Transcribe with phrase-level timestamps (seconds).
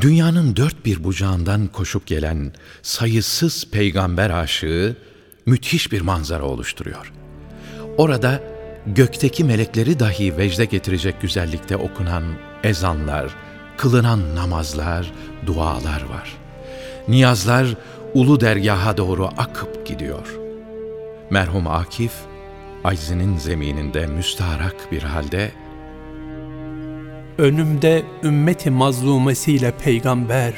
[0.00, 2.52] Dünyanın dört bir bucağından koşup gelen
[2.82, 4.96] sayısız peygamber aşığı
[5.46, 7.12] müthiş bir manzara oluşturuyor.
[7.98, 8.42] Orada
[8.86, 12.24] gökteki melekleri dahi vecde getirecek güzellikte okunan
[12.64, 13.34] ezanlar,
[13.76, 15.12] kılınan namazlar,
[15.46, 16.36] dualar var.
[17.08, 17.66] Niyazlar
[18.14, 20.38] ulu dergaha doğru akıp gidiyor.
[21.30, 22.12] Merhum Akif,
[22.84, 25.52] aczinin zemininde müstaharak bir halde
[27.38, 30.54] Önümde ümmeti mazlumesiyle peygamber,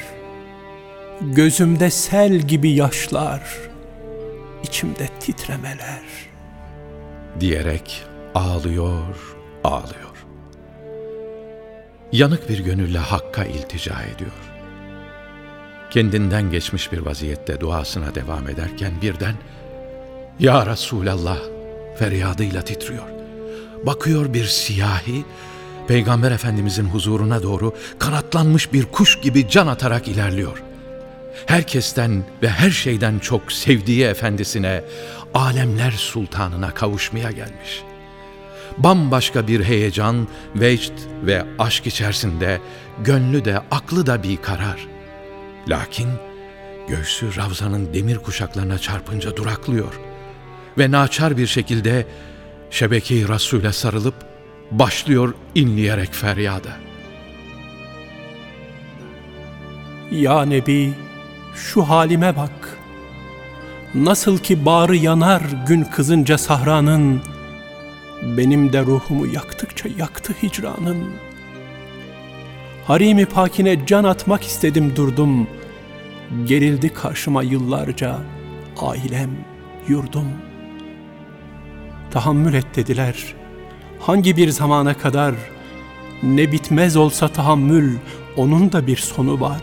[1.21, 3.43] Gözümde sel gibi yaşlar,
[4.63, 6.03] içimde titremeler.
[7.41, 9.17] Diyerek ağlıyor,
[9.65, 10.27] ağlıyor.
[12.13, 14.31] Yanık bir gönülle Hakk'a iltica ediyor.
[15.91, 19.35] Kendinden geçmiş bir vaziyette duasına devam ederken birden
[20.39, 21.39] Ya Resulallah
[21.99, 23.09] feryadıyla titriyor.
[23.87, 25.25] Bakıyor bir siyahi
[25.89, 30.63] Peygamber Efendimizin huzuruna doğru kanatlanmış bir kuş gibi can atarak ilerliyor.
[31.47, 34.85] Herkesten ve her şeyden çok sevdiği efendisine,
[35.35, 37.83] alemler sultanına kavuşmaya gelmiş.
[38.79, 42.61] Bambaşka bir heyecan, vecd ve aşk içerisinde
[43.05, 44.87] gönlü de aklı da bir karar.
[45.69, 46.09] Lakin
[46.89, 50.01] göğsü Ravza'nın demir kuşaklarına çarpınca duraklıyor
[50.79, 52.07] ve naçar bir şekilde
[52.71, 54.15] şebeke-i Resul'e sarılıp
[54.71, 56.71] başlıyor inleyerek feryada.
[60.11, 60.93] Ya Nebi,
[61.55, 62.79] şu halime bak.
[63.95, 67.21] Nasıl ki bağrı yanar gün kızınca sahranın,
[68.23, 71.05] benim de ruhumu yaktıkça yaktı hicranın.
[72.87, 75.49] Harimi pakine can atmak istedim durdum.
[76.45, 78.19] Gerildi karşıma yıllarca
[78.81, 79.31] ailem,
[79.89, 80.29] yurdum.
[82.11, 83.46] Tahammül et dediler.''
[84.01, 85.35] Hangi bir zamana kadar
[86.23, 87.97] ne bitmez olsa tahammül
[88.37, 89.63] onun da bir sonu var.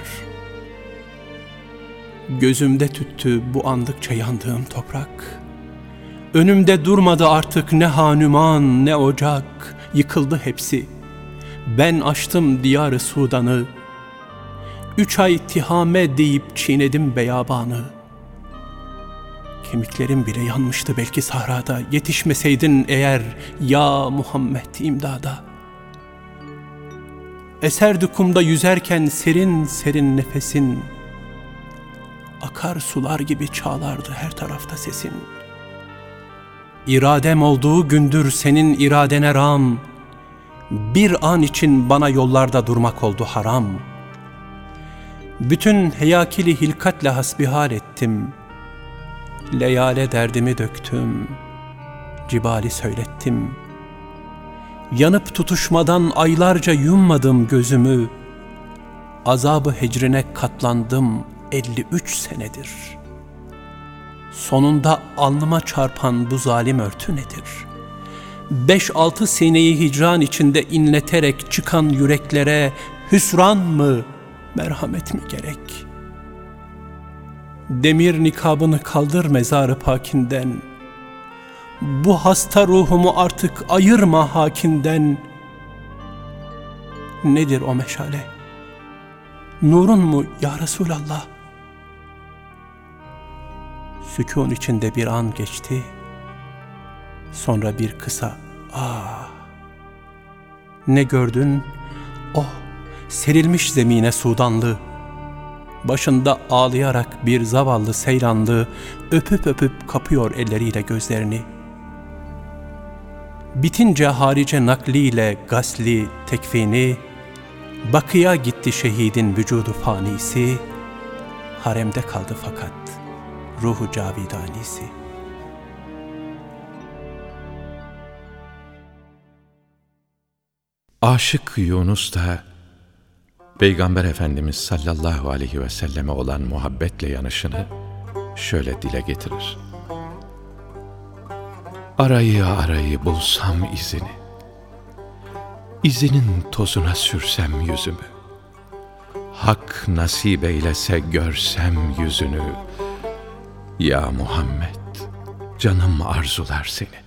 [2.30, 5.40] Gözümde tüttü bu andıkça yandığım toprak.
[6.34, 10.86] Önümde durmadı artık ne hanüman ne ocak, yıkıldı hepsi.
[11.78, 13.66] Ben açtım diyarı Sudan'ı.
[14.98, 18.03] Üç ay tihame deyip çiğnedim beyabanı.''
[19.74, 21.82] Kemiklerim bile yanmıştı belki sahrada.
[21.92, 23.22] Yetişmeseydin eğer
[23.62, 25.44] ya Muhammed imdada.
[27.62, 30.84] Eserdi kumda yüzerken serin serin nefesin.
[32.42, 35.14] Akar sular gibi çağlardı her tarafta sesin.
[36.88, 39.80] İradem olduğu gündür senin iradene ram.
[40.72, 43.66] Bir an için bana yollarda durmak oldu haram.
[45.40, 48.43] Bütün heyakili hilkatle hasbihal ettim.''
[49.60, 51.28] Leyale derdimi döktüm,
[52.30, 53.56] cibali söylettim.
[54.98, 58.10] Yanıp tutuşmadan aylarca yummadım gözümü.
[59.26, 62.70] Azabı hecrine katlandım 53 senedir.
[64.32, 67.44] Sonunda alnıma çarpan bu zalim örtü nedir?
[68.52, 72.74] Beş altı seneyi hicran içinde inleterek çıkan yüreklere
[73.12, 74.02] hüsran mı,
[74.56, 75.93] merhamet mi gerek?''
[77.70, 80.62] Demir nikabını kaldır mezarı pakinden.
[81.82, 85.18] Bu hasta ruhumu artık ayırma hakinden.
[87.24, 88.28] Nedir o meşale?
[89.62, 91.26] Nurun mu ya Resulallah?
[94.16, 95.84] Sükun içinde bir an geçti.
[97.32, 98.38] Sonra bir kısa
[98.74, 99.30] ah.
[100.88, 101.64] Ne gördün?
[102.36, 102.50] Oh,
[103.10, 104.78] serilmiş zemine Sudanlı
[105.84, 108.68] başında ağlayarak bir zavallı seyranlı
[109.12, 111.42] öpüp öpüp kapıyor elleriyle gözlerini.
[113.56, 116.98] Bitince harice nakliyle gasli, tekfini,
[117.94, 120.58] bakıya gitti şehidin vücudu fanisi,
[121.64, 122.74] haremde kaldı fakat
[123.62, 124.84] ruhu cavidanisi.
[131.02, 132.53] Aşık Yunus da
[133.64, 137.66] Peygamber Efendimiz sallallahu aleyhi ve selleme olan muhabbetle yanışını
[138.36, 139.58] şöyle dile getirir.
[141.98, 144.12] Arayı arayı bulsam izini,
[145.84, 148.08] izinin tozuna sürsem yüzümü,
[149.34, 152.42] Hak nasip eylese görsem yüzünü,
[153.80, 154.96] Ya Muhammed,
[155.60, 157.03] canım arzular seni.